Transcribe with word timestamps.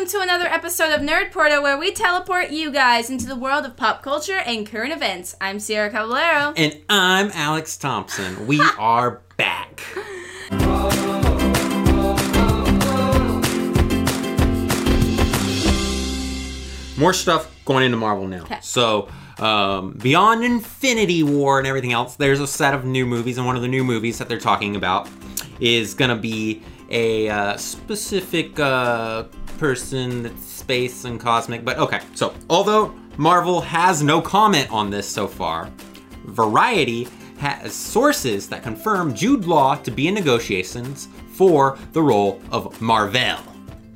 welcome 0.00 0.18
to 0.18 0.22
another 0.22 0.46
episode 0.46 0.90
of 0.94 1.02
Nerd 1.02 1.30
Portal 1.30 1.62
where 1.62 1.76
we 1.76 1.92
teleport 1.92 2.48
you 2.48 2.70
guys 2.70 3.10
into 3.10 3.26
the 3.26 3.36
world 3.36 3.66
of 3.66 3.76
pop 3.76 4.02
culture 4.02 4.38
and 4.38 4.66
current 4.66 4.94
events. 4.94 5.36
I'm 5.42 5.60
Sierra 5.60 5.90
Caballero. 5.90 6.54
And 6.56 6.80
I'm 6.88 7.30
Alex 7.34 7.76
Thompson. 7.76 8.46
We 8.46 8.62
are 8.78 9.20
back. 9.36 9.82
More 16.96 17.12
stuff 17.12 17.54
going 17.66 17.84
into 17.84 17.98
Marvel 17.98 18.26
now. 18.26 18.44
Okay. 18.44 18.58
So, 18.62 19.08
um, 19.38 19.98
beyond 20.02 20.44
Infinity 20.44 21.22
War 21.24 21.58
and 21.58 21.66
everything 21.66 21.92
else, 21.92 22.16
there's 22.16 22.40
a 22.40 22.46
set 22.46 22.72
of 22.72 22.86
new 22.86 23.04
movies, 23.04 23.36
and 23.36 23.46
one 23.46 23.56
of 23.56 23.60
the 23.60 23.68
new 23.68 23.84
movies 23.84 24.16
that 24.16 24.30
they're 24.30 24.40
talking 24.40 24.76
about 24.76 25.10
is 25.60 25.92
gonna 25.92 26.16
be 26.16 26.62
a 26.88 27.28
uh, 27.28 27.56
specific 27.58 28.58
uh, 28.58 29.24
person 29.60 30.22
that's 30.22 30.42
space 30.44 31.04
and 31.04 31.20
cosmic. 31.20 31.64
But 31.64 31.78
okay, 31.78 32.00
so 32.14 32.34
although 32.48 32.94
Marvel 33.18 33.60
has 33.60 34.02
no 34.02 34.20
comment 34.20 34.68
on 34.72 34.90
this 34.90 35.06
so 35.06 35.28
far, 35.28 35.70
Variety 36.24 37.06
has 37.38 37.74
sources 37.74 38.48
that 38.48 38.62
confirm 38.62 39.14
Jude 39.14 39.44
Law 39.44 39.74
to 39.76 39.90
be 39.90 40.08
in 40.08 40.14
negotiations 40.14 41.08
for 41.32 41.78
the 41.92 42.02
role 42.02 42.40
of 42.50 42.80
Mar-Vell 42.80 43.42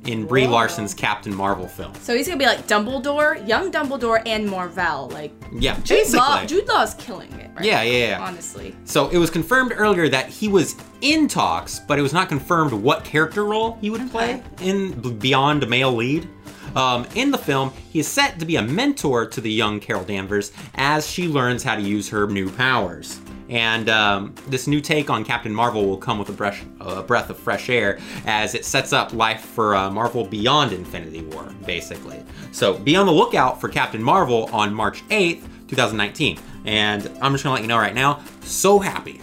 in 0.05 0.25
Brie 0.25 0.45
Whoa. 0.45 0.51
Larson's 0.51 0.93
Captain 0.93 1.33
Marvel 1.33 1.67
film. 1.67 1.93
So 1.95 2.15
he's 2.15 2.27
gonna 2.27 2.37
be 2.37 2.45
like 2.45 2.67
Dumbledore, 2.67 3.47
young 3.47 3.71
Dumbledore, 3.71 4.21
and 4.27 4.47
Mar-Vell. 4.47 5.09
Like 5.09 5.31
Yeah, 5.51 5.75
Jude 5.77 5.87
basically. 5.87 6.19
Law, 6.19 6.45
Jude 6.45 6.67
Law's 6.67 6.93
killing 6.95 7.31
it. 7.33 7.49
Right 7.55 7.65
Yeah, 7.65 7.81
yeah, 7.81 8.09
yeah. 8.09 8.21
Honestly, 8.21 8.75
So 8.85 9.09
it 9.09 9.17
was 9.17 9.29
confirmed 9.31 9.73
earlier 9.75 10.09
that 10.09 10.29
he 10.29 10.47
was 10.47 10.75
in 11.05 11.27
talks, 11.27 11.79
but 11.79 11.99
it 11.99 12.01
was 12.01 12.13
not 12.13 12.27
confirmed 12.27 12.73
what 12.73 13.03
character 13.03 13.45
role 13.45 13.77
he 13.79 13.91
would 13.91 14.09
play 14.09 14.41
in 14.61 14.91
beyond 15.19 15.67
male 15.69 15.91
lead. 15.91 16.27
Um, 16.75 17.05
in 17.13 17.29
the 17.29 17.37
film, 17.37 17.71
he 17.91 17.99
is 17.99 18.07
set 18.07 18.39
to 18.39 18.45
be 18.45 18.55
a 18.55 18.61
mentor 18.61 19.25
to 19.27 19.39
the 19.39 19.51
young 19.51 19.79
Carol 19.79 20.03
Danvers 20.03 20.51
as 20.73 21.07
she 21.07 21.27
learns 21.27 21.63
how 21.63 21.75
to 21.75 21.81
use 21.81 22.09
her 22.09 22.27
new 22.27 22.49
powers. 22.49 23.19
And 23.49 23.87
um, 23.89 24.33
this 24.47 24.65
new 24.65 24.81
take 24.81 25.11
on 25.11 25.23
Captain 25.23 25.53
Marvel 25.53 25.85
will 25.85 25.97
come 25.97 26.17
with 26.17 26.29
a 26.29 26.33
breath, 26.33 26.65
a 26.79 27.03
breath 27.03 27.29
of 27.29 27.37
fresh 27.37 27.69
air 27.69 27.99
as 28.25 28.55
it 28.55 28.65
sets 28.65 28.91
up 28.91 29.13
life 29.13 29.41
for 29.41 29.75
uh, 29.75 29.91
Marvel 29.91 30.25
beyond 30.25 30.73
Infinity 30.73 31.21
War, 31.21 31.53
basically. 31.67 32.23
So 32.51 32.79
be 32.79 32.95
on 32.95 33.05
the 33.05 33.11
lookout 33.11 33.61
for 33.61 33.69
Captain 33.69 34.01
Marvel 34.01 34.49
on 34.51 34.73
March 34.73 35.07
8th, 35.09 35.43
2019. 35.67 36.39
And 36.65 37.07
I'm 37.21 37.31
just 37.33 37.43
gonna 37.43 37.53
let 37.53 37.61
you 37.61 37.67
know 37.67 37.77
right 37.77 37.93
now, 37.93 38.23
so 38.41 38.79
happy, 38.79 39.21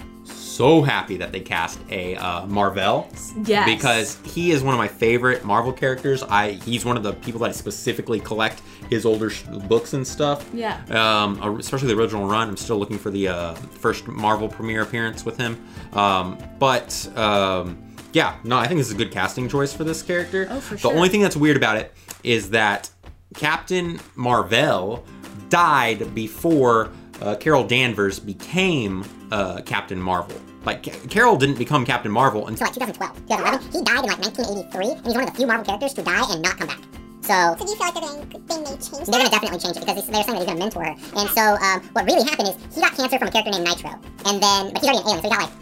so 0.52 0.82
happy 0.82 1.16
that 1.16 1.32
they 1.32 1.40
cast 1.40 1.80
a 1.90 2.16
uh, 2.16 2.46
Mar-Vell. 2.46 3.08
Yes. 3.44 3.66
Because 3.66 4.18
he 4.34 4.52
is 4.52 4.62
one 4.62 4.74
of 4.74 4.78
my 4.78 4.88
favorite 4.88 5.44
Marvel 5.44 5.72
characters. 5.72 6.22
I 6.22 6.52
he's 6.52 6.84
one 6.84 6.96
of 6.96 7.02
the 7.02 7.12
people 7.14 7.40
that 7.40 7.48
I 7.50 7.52
specifically 7.52 8.20
collect 8.20 8.62
his 8.90 9.06
older 9.06 9.30
sh- 9.30 9.42
books 9.44 9.94
and 9.94 10.06
stuff. 10.06 10.48
Yeah. 10.52 10.82
Um, 10.90 11.58
especially 11.58 11.88
the 11.88 12.00
original 12.00 12.26
run. 12.26 12.48
I'm 12.48 12.56
still 12.56 12.78
looking 12.78 12.98
for 12.98 13.10
the 13.10 13.28
uh, 13.28 13.54
first 13.54 14.06
Marvel 14.06 14.48
premiere 14.48 14.82
appearance 14.82 15.24
with 15.24 15.38
him. 15.38 15.62
Um, 15.94 16.38
but 16.58 17.08
um, 17.16 17.82
yeah, 18.12 18.36
no, 18.44 18.58
I 18.58 18.66
think 18.66 18.78
this 18.78 18.88
is 18.88 18.94
a 18.94 18.96
good 18.96 19.10
casting 19.10 19.48
choice 19.48 19.72
for 19.72 19.84
this 19.84 20.02
character. 20.02 20.46
Oh, 20.50 20.60
for 20.60 20.74
the 20.74 20.80
sure. 20.80 20.94
only 20.94 21.08
thing 21.08 21.22
that's 21.22 21.36
weird 21.36 21.56
about 21.56 21.76
it 21.76 21.94
is 22.22 22.50
that 22.50 22.90
Captain 23.34 23.98
Marvel 24.14 25.04
died 25.48 26.14
before 26.14 26.90
uh, 27.20 27.34
Carol 27.36 27.64
Danvers 27.64 28.18
became 28.18 29.04
uh, 29.30 29.60
Captain 29.62 30.00
Marvel. 30.00 30.36
Like 30.64 30.84
Ca- 30.84 31.06
Carol 31.10 31.36
didn't 31.36 31.58
become 31.58 31.84
Captain 31.84 32.10
Marvel 32.12 32.46
until 32.48 32.66
until 32.68 32.86
like 32.86 32.94
2012, 32.96 33.28
2011. 33.28 33.72
He 33.72 33.82
died 33.82 34.04
in 34.04 34.10
like 34.10 34.20
1983, 34.22 34.86
and 34.96 35.06
he's 35.06 35.14
one 35.14 35.24
of 35.24 35.30
the 35.30 35.36
few 35.36 35.46
Marvel 35.46 35.64
characters 35.66 35.94
to 35.94 36.02
die 36.02 36.24
and 36.30 36.40
not 36.42 36.56
come 36.58 36.68
back. 36.68 36.78
So, 37.22 37.54
So 37.58 37.64
do 37.66 37.70
you 37.70 37.76
feel 37.78 37.86
like 37.86 37.94
they're 37.94 38.02
going, 38.02 38.46
they 38.46 38.58
may 38.62 38.74
change 38.82 39.06
they're 39.06 39.18
that? 39.22 39.30
gonna 39.30 39.30
definitely 39.30 39.58
change 39.62 39.76
it 39.76 39.80
because 39.86 40.06
they're 40.06 40.22
saying 40.22 40.38
that 40.38 40.42
he's 40.42 40.46
gonna 40.46 40.58
mentor 40.58 40.82
her. 40.86 40.94
And 41.18 41.26
so, 41.30 41.42
um, 41.62 41.78
what 41.94 42.02
really 42.06 42.22
happened 42.26 42.48
is 42.50 42.56
he 42.74 42.80
got 42.82 42.94
cancer 42.94 43.18
from 43.18 43.28
a 43.28 43.30
character 43.30 43.52
named 43.54 43.66
Nitro, 43.66 43.94
and 44.26 44.42
then, 44.42 44.70
but 44.74 44.78
he's 44.82 44.90
already 44.90 45.02
an 45.02 45.06
alien, 45.06 45.22
so 45.22 45.26
he 45.26 45.30
got 45.34 45.42
like 45.46 45.54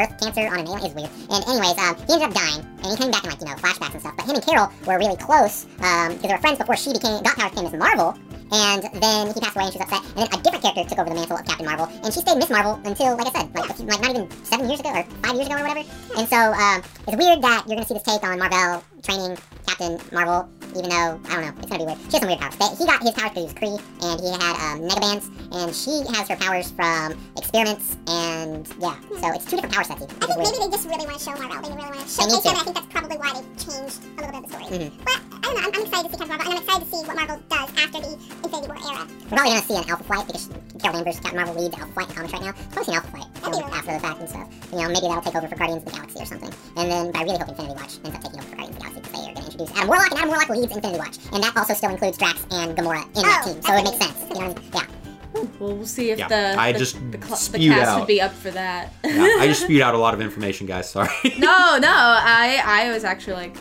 Earth 0.00 0.16
cancer 0.20 0.40
on 0.48 0.60
an 0.60 0.68
alien. 0.68 0.84
is 0.88 0.94
weird. 0.96 1.12
And 1.32 1.40
anyways, 1.48 1.76
um, 1.80 1.92
he 2.08 2.12
ended 2.16 2.28
up 2.28 2.34
dying, 2.36 2.60
and 2.80 2.86
he 2.92 2.96
came 2.96 3.10
back 3.12 3.24
in 3.24 3.30
like 3.32 3.40
you 3.40 3.48
know 3.48 3.56
flashbacks 3.60 3.92
and 3.92 4.00
stuff. 4.00 4.16
But 4.16 4.24
him 4.24 4.36
and 4.36 4.44
Carol 4.44 4.68
were 4.88 4.96
really 5.00 5.16
close 5.16 5.64
because 5.76 6.20
they 6.20 6.28
were 6.28 6.40
friends 6.40 6.56
before 6.60 6.76
she 6.76 6.92
became 6.92 7.20
got 7.22 7.36
powers 7.36 7.52
became 7.52 7.68
Miss 7.72 7.76
Marvel. 7.80 8.16
And 8.52 8.82
then 9.00 9.32
he 9.32 9.40
passed 9.40 9.56
away, 9.56 9.64
and 9.64 9.72
she 9.72 9.78
was 9.78 9.88
upset. 9.88 10.04
And 10.12 10.18
then 10.18 10.28
a 10.28 10.42
different 10.42 10.62
character 10.62 10.84
took 10.84 10.98
over 10.98 11.08
the 11.08 11.14
mantle 11.14 11.38
of 11.38 11.46
Captain 11.46 11.64
Marvel, 11.64 11.88
and 12.04 12.12
she 12.12 12.20
stayed 12.20 12.36
Miss 12.36 12.50
Marvel 12.50 12.80
until, 12.84 13.16
like 13.16 13.28
I 13.28 13.40
said, 13.40 13.54
like, 13.54 13.68
like 13.80 14.00
not 14.02 14.10
even 14.10 14.28
seven 14.44 14.68
years 14.68 14.80
ago 14.80 14.90
or 14.90 15.04
five 15.24 15.34
years 15.34 15.46
ago 15.46 15.56
or 15.56 15.66
whatever. 15.66 15.88
And 16.18 16.28
so 16.28 16.36
um, 16.36 16.82
it's 17.08 17.16
weird 17.16 17.40
that 17.40 17.64
you're 17.66 17.76
gonna 17.76 17.86
see 17.86 17.94
this 17.94 18.02
take 18.02 18.22
on 18.22 18.38
Mar-Vell 18.38 18.84
training 19.02 19.38
Captain 19.66 19.98
Marvel, 20.12 20.48
even 20.76 20.88
though 20.90 21.20
I 21.28 21.30
don't 21.36 21.42
know, 21.42 21.52
it's 21.58 21.68
gonna 21.70 21.84
be 21.84 21.86
weird. 21.86 21.98
She 22.08 22.16
has 22.16 22.20
some 22.20 22.28
weird 22.28 22.40
powers. 22.40 22.56
But 22.56 22.70
he 22.78 22.84
got 22.86 23.02
his 23.02 23.10
powers 23.12 23.30
because 23.32 23.42
he 23.42 23.48
was 23.48 23.56
Kree, 23.56 23.78
and 24.02 24.16
he 24.20 24.30
had 24.32 24.54
um, 24.60 24.76
Negabands, 24.88 25.26
and 25.52 25.68
she 25.74 25.94
has 26.16 26.28
her 26.28 26.36
powers 26.36 26.70
from 26.70 27.18
experiments, 27.36 27.96
and 28.06 28.66
yeah. 28.80 28.96
So 29.20 29.26
it's 29.34 29.44
two 29.44 29.56
different 29.56 29.74
power 29.74 29.84
sets. 29.84 30.02
Even, 30.02 30.16
I 30.22 30.26
think 30.26 30.38
maybe 30.38 30.58
they 30.64 30.70
just 30.70 30.86
really 30.88 31.06
want 31.06 31.18
to 31.18 31.24
show 31.24 31.34
Mar-Vell. 31.36 31.62
They 31.62 31.74
really 31.76 31.92
want 31.92 32.00
to 32.00 32.08
show 32.08 32.24
him. 32.24 32.56
I 32.56 32.64
think 32.64 32.76
that's 32.76 32.90
probably 32.92 33.16
why 33.18 33.30
they 33.36 33.44
changed 33.60 33.98
a 34.02 34.20
little 34.22 34.32
bit 34.32 34.42
of 34.42 34.44
the 34.44 34.50
story. 34.52 34.66
Mhm. 34.72 34.90
But 35.04 35.18
I 35.32 35.40
don't 35.42 35.54
know. 35.56 35.62
I'm, 35.62 35.72
I'm 35.72 35.82
excited 35.86 36.06
to 36.06 36.10
see 36.12 36.18
Captain 36.18 36.28
Marvel, 36.32 36.46
and 36.46 36.56
I'm 36.56 36.62
excited 36.62 36.82
to 36.82 36.88
see 36.90 37.02
what 37.06 37.16
Marvel 37.16 37.38
does 37.48 37.68
after 37.76 37.98
the 38.00 38.10
Infinity 38.42 38.68
War 38.72 38.78
era. 38.80 39.02
We're 39.04 39.36
probably 39.36 39.52
gonna 39.52 39.66
see 39.68 39.76
an 39.76 39.86
Alpha 39.90 40.04
Flight 40.04 40.26
because 40.26 40.44
Carol 40.80 40.94
Danvers, 40.96 41.20
Captain 41.20 41.36
Marvel 41.36 41.54
leads 41.60 41.76
Alpha 41.76 41.92
Flight 41.92 42.08
in 42.08 42.14
comics 42.16 42.32
right 42.32 42.42
now. 42.42 42.52
Probably 42.72 42.84
see 42.84 42.92
an 42.92 42.98
Alpha 42.98 43.10
Flight 43.12 43.28
That'd 43.42 43.58
be 43.58 43.58
really 43.58 43.74
after 43.74 43.92
the 43.92 44.00
fact 44.00 44.20
and 44.20 44.28
stuff. 44.28 44.48
You 44.70 44.78
know, 44.78 44.88
maybe 44.88 45.06
that'll 45.10 45.22
take 45.22 45.34
over 45.36 45.48
for 45.48 45.56
Guardians 45.56 45.82
of 45.82 45.90
the 45.90 45.94
Galaxy 45.98 46.22
or 46.22 46.26
something. 46.26 46.52
And 46.76 46.86
then, 46.90 47.10
but 47.12 47.18
I 47.20 47.22
really 47.24 47.38
hope 47.38 47.48
Infinity 47.48 47.74
Watch 47.74 47.98
ends 48.04 48.14
up 48.16 48.22
taking 48.22 48.38
over 48.40 48.41
because 49.66 49.74
they 49.74 49.80
are 49.80 49.84
Adam 49.84 49.88
Warlock, 49.88 50.10
and 50.10 50.18
Adam 50.18 50.28
Warlock 50.30 50.48
leads 50.50 50.76
Infinity 50.76 50.98
Watch, 50.98 51.18
and 51.32 51.42
that 51.44 51.56
also 51.56 51.74
still 51.74 51.90
includes 51.90 52.18
Drax 52.18 52.46
and 52.50 52.76
Gamora 52.76 53.04
in 53.16 53.22
that 53.22 53.42
Oh, 53.46 53.52
team. 53.52 53.62
So 53.62 53.74
it 53.74 53.84
makes 53.84 53.98
sense. 54.06 54.28
You 54.28 54.34
know 54.40 54.48
what 54.48 54.58
I 54.58 54.60
mean? 54.60 54.70
Yeah. 54.74 54.86
Hmm, 55.40 55.46
well, 55.64 55.76
we'll 55.76 55.86
see 55.86 56.10
if 56.10 56.18
Yeah, 56.18 56.28
the 56.28 56.54
I 56.60 56.72
the, 56.72 56.78
just 56.78 56.94
the, 57.10 57.18
cl- 57.18 57.30
the 57.30 57.36
spewed 57.36 57.72
cast 57.72 57.88
out. 57.90 57.98
would 58.00 58.06
be 58.08 58.20
up 58.20 58.32
for 58.32 58.50
that. 58.50 58.92
yeah, 59.04 59.36
I 59.38 59.46
just 59.46 59.62
spewed 59.64 59.80
out 59.80 59.94
a 59.94 59.98
lot 59.98 60.12
of 60.12 60.20
information, 60.20 60.66
guys. 60.66 60.90
Sorry. 60.90 61.08
no, 61.38 61.78
no, 61.78 61.88
I 61.90 62.60
I 62.64 62.90
was 62.92 63.04
actually 63.04 63.34
like, 63.34 63.56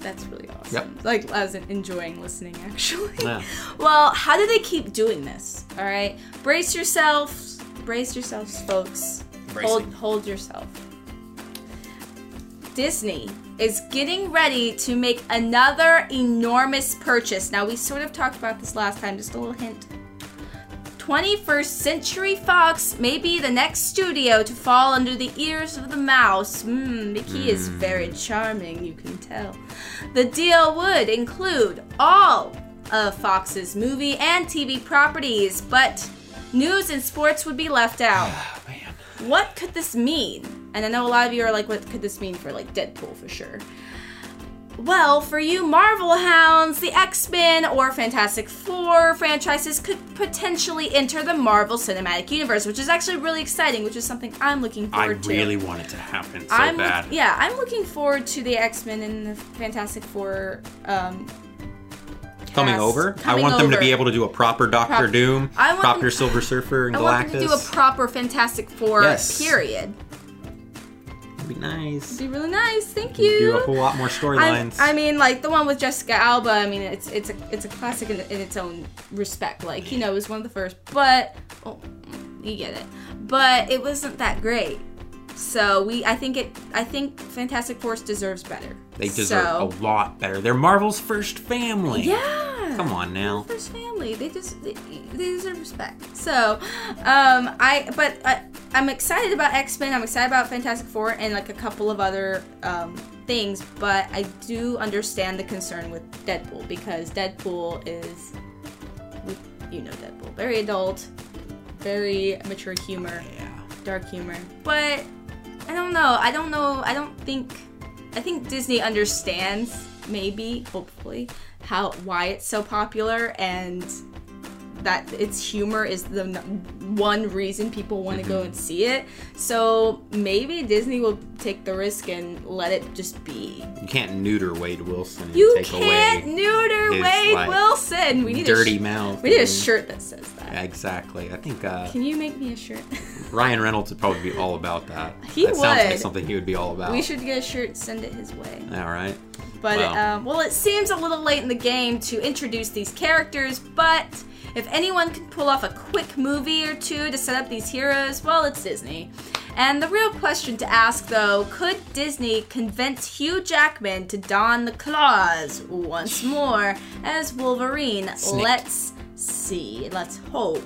that's 0.00 0.24
really 0.26 0.48
awesome. 0.48 0.94
Yep. 0.96 1.04
Like 1.04 1.30
I 1.30 1.42
was 1.44 1.54
enjoying 1.54 2.20
listening 2.20 2.56
actually. 2.66 3.12
Yeah. 3.22 3.42
Well, 3.78 4.10
how 4.14 4.36
do 4.36 4.46
they 4.46 4.58
keep 4.60 4.92
doing 4.92 5.24
this? 5.24 5.64
All 5.78 5.84
right, 5.84 6.18
brace 6.42 6.74
yourselves, 6.74 7.58
brace 7.84 8.16
yourselves, 8.16 8.60
folks. 8.62 9.22
Hold 9.62 9.92
hold 9.94 10.26
yourself. 10.26 10.66
Disney 12.74 13.30
is 13.58 13.82
getting 13.90 14.32
ready 14.32 14.72
to 14.74 14.96
make 14.96 15.22
another 15.30 16.08
enormous 16.10 16.96
purchase. 16.96 17.52
Now 17.52 17.64
we 17.64 17.76
sort 17.76 18.02
of 18.02 18.12
talked 18.12 18.36
about 18.36 18.58
this 18.58 18.74
last 18.74 19.00
time. 19.00 19.16
Just 19.16 19.34
a 19.34 19.38
little 19.38 19.54
hint. 19.54 19.86
21st 20.98 21.66
Century 21.66 22.34
Fox 22.34 22.98
may 22.98 23.18
be 23.18 23.38
the 23.38 23.50
next 23.50 23.80
studio 23.90 24.42
to 24.42 24.54
fall 24.54 24.94
under 24.94 25.14
the 25.14 25.30
ears 25.36 25.76
of 25.76 25.90
the 25.90 25.96
mouse. 25.96 26.62
Mmm, 26.62 27.12
Mickey 27.12 27.50
is 27.50 27.68
hmm. 27.68 27.78
very 27.78 28.10
charming, 28.12 28.84
you 28.84 28.94
can 28.94 29.18
tell. 29.18 29.54
The 30.14 30.24
deal 30.24 30.74
would 30.74 31.10
include 31.10 31.82
all 32.00 32.56
of 32.90 33.14
Fox's 33.16 33.76
movie 33.76 34.16
and 34.16 34.46
TV 34.46 34.82
properties, 34.82 35.60
but 35.60 36.08
news 36.54 36.88
and 36.90 37.02
sports 37.02 37.44
would 37.44 37.56
be 37.56 37.68
left 37.68 38.00
out. 38.00 38.32
Man. 38.66 38.94
What 39.28 39.54
could 39.56 39.74
this 39.74 39.94
mean? 39.94 40.63
And 40.74 40.84
I 40.84 40.88
know 40.88 41.06
a 41.06 41.08
lot 41.08 41.26
of 41.26 41.32
you 41.32 41.42
are 41.44 41.52
like, 41.52 41.68
what 41.68 41.88
could 41.90 42.02
this 42.02 42.20
mean 42.20 42.34
for 42.34 42.52
like 42.52 42.74
Deadpool 42.74 43.14
for 43.16 43.28
sure? 43.28 43.58
Well, 44.76 45.20
for 45.20 45.38
you 45.38 45.64
Marvel 45.64 46.16
hounds, 46.18 46.80
the 46.80 46.90
X 46.92 47.30
Men 47.30 47.64
or 47.64 47.92
Fantastic 47.92 48.48
Four 48.48 49.14
franchises 49.14 49.78
could 49.78 49.98
potentially 50.16 50.92
enter 50.92 51.22
the 51.22 51.32
Marvel 51.32 51.76
Cinematic 51.78 52.28
Universe, 52.32 52.66
which 52.66 52.80
is 52.80 52.88
actually 52.88 53.18
really 53.18 53.40
exciting, 53.40 53.84
which 53.84 53.94
is 53.94 54.04
something 54.04 54.34
I'm 54.40 54.60
looking 54.60 54.90
I 54.92 55.04
forward 55.06 55.22
to. 55.22 55.28
really 55.28 55.56
want 55.56 55.80
it 55.82 55.88
to 55.90 55.96
happen 55.96 56.40
so 56.40 56.46
I'm 56.50 56.76
look- 56.76 56.86
bad. 56.86 57.06
yeah, 57.12 57.36
I'm 57.38 57.56
looking 57.56 57.84
forward 57.84 58.26
to 58.26 58.42
the 58.42 58.56
X 58.58 58.84
Men 58.84 59.02
and 59.02 59.26
the 59.28 59.34
Fantastic 59.36 60.02
Four. 60.02 60.60
Um, 60.86 61.28
Coming 62.52 62.76
over. 62.76 63.14
coming 63.14 63.44
I 63.44 63.48
want 63.48 63.60
them 63.60 63.70
to 63.72 63.78
be 63.80 63.90
able 63.90 64.04
to 64.04 64.12
do 64.12 64.22
a 64.24 64.28
proper 64.28 64.68
Doctor 64.68 64.94
Prop- 64.94 65.10
Doom, 65.12 65.50
I 65.56 65.70
want 65.70 65.80
proper 65.80 66.00
them- 66.02 66.10
Silver 66.10 66.40
Surfer, 66.40 66.86
and 66.88 66.96
I 66.96 67.00
Galactus. 67.00 67.02
want 67.04 67.32
them 67.32 67.40
to 67.42 67.46
do 67.48 67.52
a 67.52 67.58
proper 67.58 68.06
Fantastic 68.08 68.70
Four 68.70 69.02
Yes. 69.02 69.40
period. 69.40 69.94
That'd 71.44 71.60
be 71.60 71.66
nice. 71.66 72.14
It'd 72.14 72.30
be 72.30 72.38
really 72.38 72.50
nice. 72.50 72.86
Thank 72.86 73.18
you. 73.18 73.38
Do 73.38 73.56
a 73.58 73.60
whole 73.60 73.74
lot 73.74 73.96
more 73.96 74.08
storylines. 74.08 74.76
I 74.78 74.92
mean, 74.92 75.18
like 75.18 75.42
the 75.42 75.50
one 75.50 75.66
with 75.66 75.78
Jessica 75.78 76.14
Alba. 76.14 76.50
I 76.50 76.66
mean, 76.66 76.82
it's 76.82 77.10
it's 77.10 77.30
a 77.30 77.34
it's 77.52 77.64
a 77.64 77.68
classic 77.68 78.10
in, 78.10 78.20
in 78.20 78.40
its 78.40 78.56
own 78.56 78.86
respect. 79.12 79.64
Like 79.64 79.92
you 79.92 79.98
know, 79.98 80.10
it 80.10 80.14
was 80.14 80.28
one 80.28 80.38
of 80.38 80.44
the 80.44 80.50
first, 80.50 80.76
but 80.92 81.36
oh, 81.66 81.78
you 82.42 82.56
get 82.56 82.74
it. 82.74 82.84
But 83.26 83.70
it 83.70 83.82
wasn't 83.82 84.16
that 84.18 84.40
great. 84.40 84.78
So 85.34 85.82
we, 85.82 86.04
I 86.04 86.14
think 86.14 86.36
it, 86.36 86.56
I 86.72 86.84
think 86.84 87.18
Fantastic 87.18 87.80
Four 87.80 87.96
deserves 87.96 88.44
better. 88.44 88.76
they 88.96 89.08
deserve 89.08 89.44
so, 89.44 89.64
a 89.64 89.82
lot 89.82 90.18
better. 90.20 90.40
They're 90.40 90.54
Marvel's 90.54 91.00
first 91.00 91.40
family. 91.40 92.02
Yeah. 92.02 92.74
Come 92.76 92.92
on 92.92 93.12
now. 93.12 93.42
First 93.42 93.70
family. 93.70 94.14
They 94.14 94.28
just 94.28 94.62
they, 94.62 94.72
they 94.72 95.24
deserve 95.24 95.58
respect. 95.58 96.16
So, 96.16 96.58
um, 97.00 97.50
I 97.60 97.88
but 97.94 98.24
I, 98.24 98.42
I'm 98.74 98.88
excited 98.88 99.32
about 99.32 99.54
X 99.54 99.78
Men. 99.78 99.92
I'm 99.94 100.02
excited 100.02 100.26
about 100.26 100.48
Fantastic 100.48 100.88
Four 100.88 101.10
and 101.12 101.32
like 101.32 101.48
a 101.48 101.52
couple 101.54 101.90
of 101.90 102.00
other 102.00 102.42
um 102.62 102.96
things, 103.26 103.62
but 103.78 104.06
I 104.12 104.22
do 104.46 104.76
understand 104.78 105.38
the 105.38 105.44
concern 105.44 105.90
with 105.90 106.02
Deadpool 106.26 106.68
because 106.68 107.10
Deadpool 107.10 107.82
is, 107.86 108.32
you 109.70 109.80
know, 109.80 109.90
Deadpool, 109.92 110.34
very 110.34 110.60
adult, 110.60 111.06
very 111.78 112.38
mature 112.48 112.74
humor, 112.86 113.22
Yeah. 113.38 113.48
dark 113.84 114.06
humor. 114.10 114.36
But 114.62 115.04
I 115.68 115.72
don't 115.72 115.92
know. 115.92 116.18
I 116.20 116.30
don't 116.32 116.50
know. 116.50 116.82
I 116.84 116.92
don't 116.92 117.16
think. 117.20 117.52
I 118.16 118.20
think 118.20 118.48
Disney 118.48 118.80
understands, 118.80 119.88
maybe, 120.08 120.64
hopefully, 120.72 121.28
how 121.62 121.92
why 122.04 122.26
it's 122.26 122.46
so 122.46 122.62
popular 122.62 123.34
and 123.38 123.84
that 124.84 125.12
its 125.14 125.42
humor 125.44 125.84
is 125.84 126.04
the 126.04 126.24
one 126.94 127.28
reason 127.30 127.70
people 127.70 128.02
want 128.02 128.22
to 128.22 128.28
go 128.28 128.42
and 128.42 128.54
see 128.54 128.84
it. 128.84 129.06
So 129.34 130.02
maybe 130.12 130.62
Disney 130.62 131.00
will 131.00 131.18
take 131.38 131.64
the 131.64 131.74
risk 131.74 132.08
and 132.08 132.44
let 132.46 132.70
it 132.72 132.94
just 132.94 133.22
be. 133.24 133.64
You 133.80 133.88
can't 133.88 134.12
neuter 134.16 134.54
Wade 134.54 134.82
Wilson 134.82 135.24
and 135.24 135.36
You 135.36 135.58
can't 135.62 136.26
neuter 136.26 136.90
Wade 136.92 137.34
like, 137.34 137.48
Wilson. 137.48 138.24
We 138.24 138.34
need 138.34 138.46
dirty 138.46 138.76
a 138.76 138.78
sh- 138.78 138.82
mouth. 138.82 139.22
We 139.22 139.30
need 139.30 139.40
a 139.40 139.46
shirt 139.46 139.88
that 139.88 140.00
says 140.02 140.30
that. 140.34 140.64
Exactly. 140.64 141.32
I 141.32 141.36
think 141.36 141.64
uh, 141.64 141.90
Can 141.90 142.02
you 142.02 142.16
make 142.16 142.36
me 142.36 142.52
a 142.52 142.56
shirt? 142.56 142.82
Ryan 143.32 143.60
Reynolds 143.60 143.90
would 143.90 143.98
probably 143.98 144.22
be 144.22 144.36
all 144.36 144.54
about 144.54 144.86
that. 144.88 145.14
He 145.34 145.46
would. 145.46 145.54
that 145.54 145.60
sounds 145.60 145.90
like 145.90 145.98
something 145.98 146.26
he 146.26 146.34
would 146.34 146.46
be 146.46 146.54
all 146.54 146.72
about. 146.74 146.92
we 146.92 147.02
should 147.02 147.20
get 147.20 147.38
a 147.38 147.42
shirt, 147.42 147.76
send 147.76 148.04
it 148.04 148.12
his 148.14 148.32
way. 148.34 148.62
All 148.72 148.84
right. 148.84 149.16
But 149.60 149.78
Wow. 149.78 150.16
um, 150.16 150.24
well, 150.26 150.40
it 150.40 150.52
seems 150.52 150.90
a 150.90 150.96
little 150.96 151.20
late 151.22 151.42
in 151.42 151.48
the 151.48 151.54
game 151.54 151.98
to 152.00 152.20
introduce 152.24 152.68
these 152.68 152.92
characters. 152.92 153.58
But 153.58 154.22
if 154.54 154.66
anyone 154.72 155.12
can 155.12 155.26
pull 155.28 155.48
off 155.48 155.62
a 155.62 155.68
quick 155.68 156.16
movie 156.16 156.64
or 156.64 156.74
two 156.74 157.10
to 157.10 157.18
set 157.18 157.42
up 157.42 157.48
these 157.48 157.68
heroes, 157.68 158.22
well, 158.22 158.44
it's 158.44 158.62
Disney. 158.62 159.10
And 159.56 159.80
the 159.82 159.88
real 159.88 160.10
question 160.10 160.56
to 160.58 160.70
ask, 160.70 161.06
though, 161.06 161.46
could 161.50 161.76
Disney 161.92 162.42
convince 162.42 163.18
Hugh 163.18 163.40
Jackman 163.40 164.08
to 164.08 164.18
don 164.18 164.64
the 164.64 164.72
claws 164.72 165.62
once 165.62 166.24
more 166.24 166.76
as 167.04 167.32
Wolverine? 167.32 168.10
Let's 168.32 168.92
see. 169.14 169.88
Let's 169.92 170.18
hope. 170.32 170.62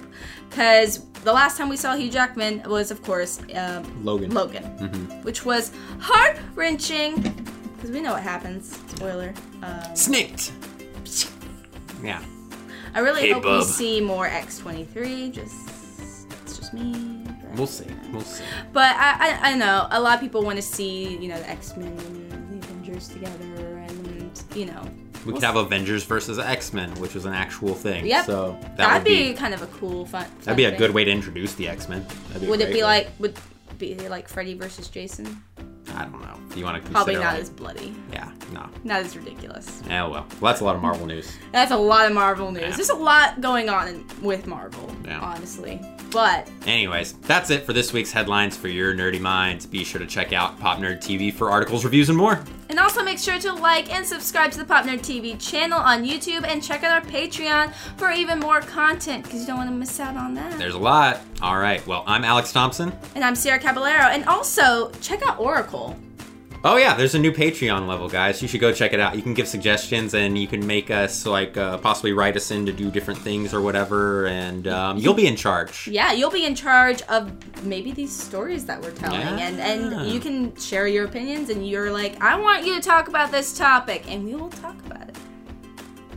Because 0.48 1.04
the 1.24 1.32
last 1.32 1.58
time 1.58 1.68
we 1.68 1.76
saw 1.76 1.94
Hugh 1.96 2.10
Jackman 2.10 2.62
was, 2.62 2.90
of 2.90 3.02
course, 3.02 3.40
um, 3.54 4.04
Logan. 4.04 4.32
Logan, 4.32 4.64
which 5.22 5.44
was 5.44 5.70
heart 6.00 6.38
wrenching. 6.54 7.20
Because 7.76 7.90
we 7.90 8.00
know 8.00 8.14
what 8.14 8.22
happens. 8.22 8.76
Spoiler. 8.88 9.34
Um, 9.62 9.94
Snicked. 9.94 10.52
Yeah. 12.02 12.22
I 12.94 13.00
really 13.00 13.22
Hey, 13.22 13.32
hope 13.32 13.44
we 13.44 13.62
see 13.62 14.00
more 14.00 14.28
X23. 14.28 15.32
Just 15.32 16.28
that's 16.30 16.56
just 16.58 16.72
me. 16.74 17.24
We'll 17.56 17.66
see. 17.66 17.86
We'll 18.12 18.20
see. 18.22 18.44
But 18.72 18.94
I, 18.96 19.38
I, 19.42 19.50
I 19.52 19.54
know 19.54 19.88
a 19.90 20.00
lot 20.00 20.14
of 20.14 20.20
people 20.20 20.42
want 20.42 20.56
to 20.56 20.62
see 20.62 21.16
you 21.16 21.28
know 21.28 21.38
the 21.38 21.48
X 21.48 21.76
Men 21.76 21.88
and 21.88 22.62
the 22.62 22.66
Avengers 22.66 23.08
together, 23.08 23.78
and 23.78 24.42
you 24.54 24.66
know. 24.66 24.82
We 25.26 25.32
we'll 25.32 25.40
could 25.40 25.46
have 25.46 25.56
Avengers 25.56 26.04
versus 26.04 26.38
X 26.38 26.72
Men, 26.72 26.94
which 27.00 27.14
was 27.14 27.24
an 27.24 27.34
actual 27.34 27.74
thing. 27.74 28.06
Yep. 28.06 28.26
So 28.26 28.56
that 28.60 28.76
That'd 28.76 29.02
would 29.02 29.08
be, 29.08 29.32
be, 29.32 29.34
kind 29.34 29.52
of 29.52 29.62
a 29.62 29.66
cool 29.66 30.06
fun. 30.06 30.26
that'd 30.44 30.56
be 30.56 30.64
a 30.64 30.70
fun 30.70 30.78
good 30.78 30.92
way 30.92 31.04
to 31.04 31.10
introduce 31.10 31.54
the 31.54 31.68
X 31.68 31.88
Men. 31.88 32.06
Would 32.42 32.60
it 32.60 32.72
be 32.72 32.82
like 32.82 33.08
would 33.18 33.36
be 33.78 33.96
like 34.08 34.28
Freddy 34.28 34.54
versus 34.54 34.88
Jason? 34.88 35.42
I 35.98 36.04
don't 36.04 36.22
know. 36.22 36.34
If 36.50 36.56
you 36.56 36.64
want 36.64 36.76
to 36.76 36.80
consider 36.80 36.94
Probably 36.94 37.14
not 37.16 37.32
like- 37.34 37.42
as 37.42 37.50
bloody, 37.50 37.94
Yeah. 38.12 38.30
No. 38.52 38.66
not 38.84 39.00
as 39.00 39.16
ridiculous. 39.16 39.82
Yeah. 39.86 40.04
Well. 40.04 40.26
Well, 40.40 40.52
that's 40.52 40.60
a 40.60 40.64
lot 40.64 40.76
of 40.76 40.82
Marvel 40.82 41.06
news. 41.06 41.30
That's 41.52 41.72
a 41.72 41.76
lot 41.76 42.06
of 42.06 42.12
Marvel 42.14 42.50
news. 42.52 42.62
Yeah. 42.62 42.70
There's 42.76 42.88
a 42.90 42.94
lot 42.94 43.40
going 43.40 43.68
on 43.68 43.88
in, 43.88 44.04
with 44.22 44.46
Marvel, 44.46 44.90
Yeah. 45.04 45.18
honestly. 45.20 45.80
But 46.10 46.48
Anyways, 46.66 47.12
that's 47.26 47.50
it 47.50 47.66
for 47.66 47.72
this 47.74 47.92
week's 47.92 48.12
headlines 48.12 48.56
for 48.56 48.68
your 48.68 48.94
nerdy 48.94 49.20
minds. 49.20 49.66
Be 49.66 49.84
sure 49.84 49.98
to 49.98 50.06
check 50.06 50.32
out 50.32 50.58
Pop 50.58 50.78
Nerd 50.78 51.02
TV 51.02 51.30
for 51.34 51.50
articles, 51.50 51.84
reviews, 51.84 52.08
and 52.08 52.16
more. 52.16 52.40
And 52.68 52.78
also 52.78 53.02
make 53.02 53.18
sure 53.18 53.38
to 53.38 53.52
like 53.54 53.92
and 53.94 54.04
subscribe 54.06 54.50
to 54.52 54.58
the 54.58 54.64
Pop 54.64 54.84
Nerd 54.84 54.98
TV 55.00 55.38
channel 55.40 55.78
on 55.78 56.04
YouTube 56.04 56.44
and 56.46 56.62
check 56.62 56.84
out 56.84 57.02
our 57.02 57.10
Patreon 57.10 57.72
for 57.96 58.10
even 58.10 58.38
more 58.38 58.60
content 58.60 59.24
because 59.24 59.40
you 59.40 59.46
don't 59.46 59.56
want 59.56 59.70
to 59.70 59.74
miss 59.74 59.98
out 60.00 60.16
on 60.16 60.34
that. 60.34 60.58
There's 60.58 60.74
a 60.74 60.78
lot. 60.78 61.20
All 61.40 61.58
right. 61.58 61.84
Well, 61.86 62.04
I'm 62.06 62.24
Alex 62.24 62.52
Thompson. 62.52 62.92
and 63.14 63.24
I'm 63.24 63.34
Sierra 63.34 63.58
Caballero. 63.58 64.02
And 64.02 64.24
also 64.26 64.90
check 65.00 65.22
out 65.26 65.38
Oracle. 65.40 65.96
Oh 66.64 66.76
yeah, 66.76 66.94
there's 66.94 67.14
a 67.14 67.18
new 67.20 67.30
Patreon 67.30 67.86
level, 67.86 68.08
guys. 68.08 68.42
You 68.42 68.48
should 68.48 68.60
go 68.60 68.72
check 68.72 68.92
it 68.92 68.98
out. 68.98 69.14
You 69.14 69.22
can 69.22 69.32
give 69.32 69.46
suggestions, 69.46 70.12
and 70.14 70.36
you 70.36 70.48
can 70.48 70.66
make 70.66 70.90
us 70.90 71.24
like 71.24 71.56
uh, 71.56 71.78
possibly 71.78 72.12
write 72.12 72.36
us 72.36 72.50
in 72.50 72.66
to 72.66 72.72
do 72.72 72.90
different 72.90 73.20
things 73.20 73.54
or 73.54 73.60
whatever, 73.60 74.26
and 74.26 74.66
um, 74.66 74.98
you'll 74.98 75.14
be 75.14 75.28
in 75.28 75.36
charge. 75.36 75.86
Yeah, 75.86 76.10
you'll 76.12 76.32
be 76.32 76.44
in 76.44 76.56
charge 76.56 77.00
of 77.02 77.30
maybe 77.64 77.92
these 77.92 78.10
stories 78.12 78.66
that 78.66 78.82
we're 78.82 78.90
telling, 78.90 79.20
and 79.22 79.56
Yeah. 79.56 79.70
and 80.02 80.10
you 80.12 80.18
can 80.18 80.54
share 80.56 80.88
your 80.88 81.04
opinions. 81.04 81.48
And 81.50 81.66
you're 81.66 81.92
like, 81.92 82.20
I 82.20 82.34
want 82.38 82.66
you 82.66 82.74
to 82.74 82.80
talk 82.80 83.06
about 83.06 83.30
this 83.30 83.56
topic, 83.56 84.10
and 84.10 84.24
we 84.24 84.34
will 84.34 84.50
talk 84.50 84.74
about 84.84 85.08
it. 85.08 85.16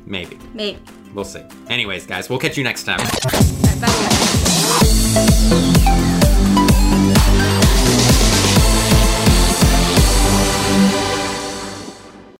Maybe. 0.07 0.39
Maybe. 0.55 0.79
We'll 1.13 1.23
see. 1.23 1.43
Anyways, 1.69 2.07
guys, 2.07 2.29
we'll 2.31 2.39
catch 2.39 2.57
you 2.57 2.63
next 2.63 2.83
time. 2.85 2.97
Bye. 3.79 5.77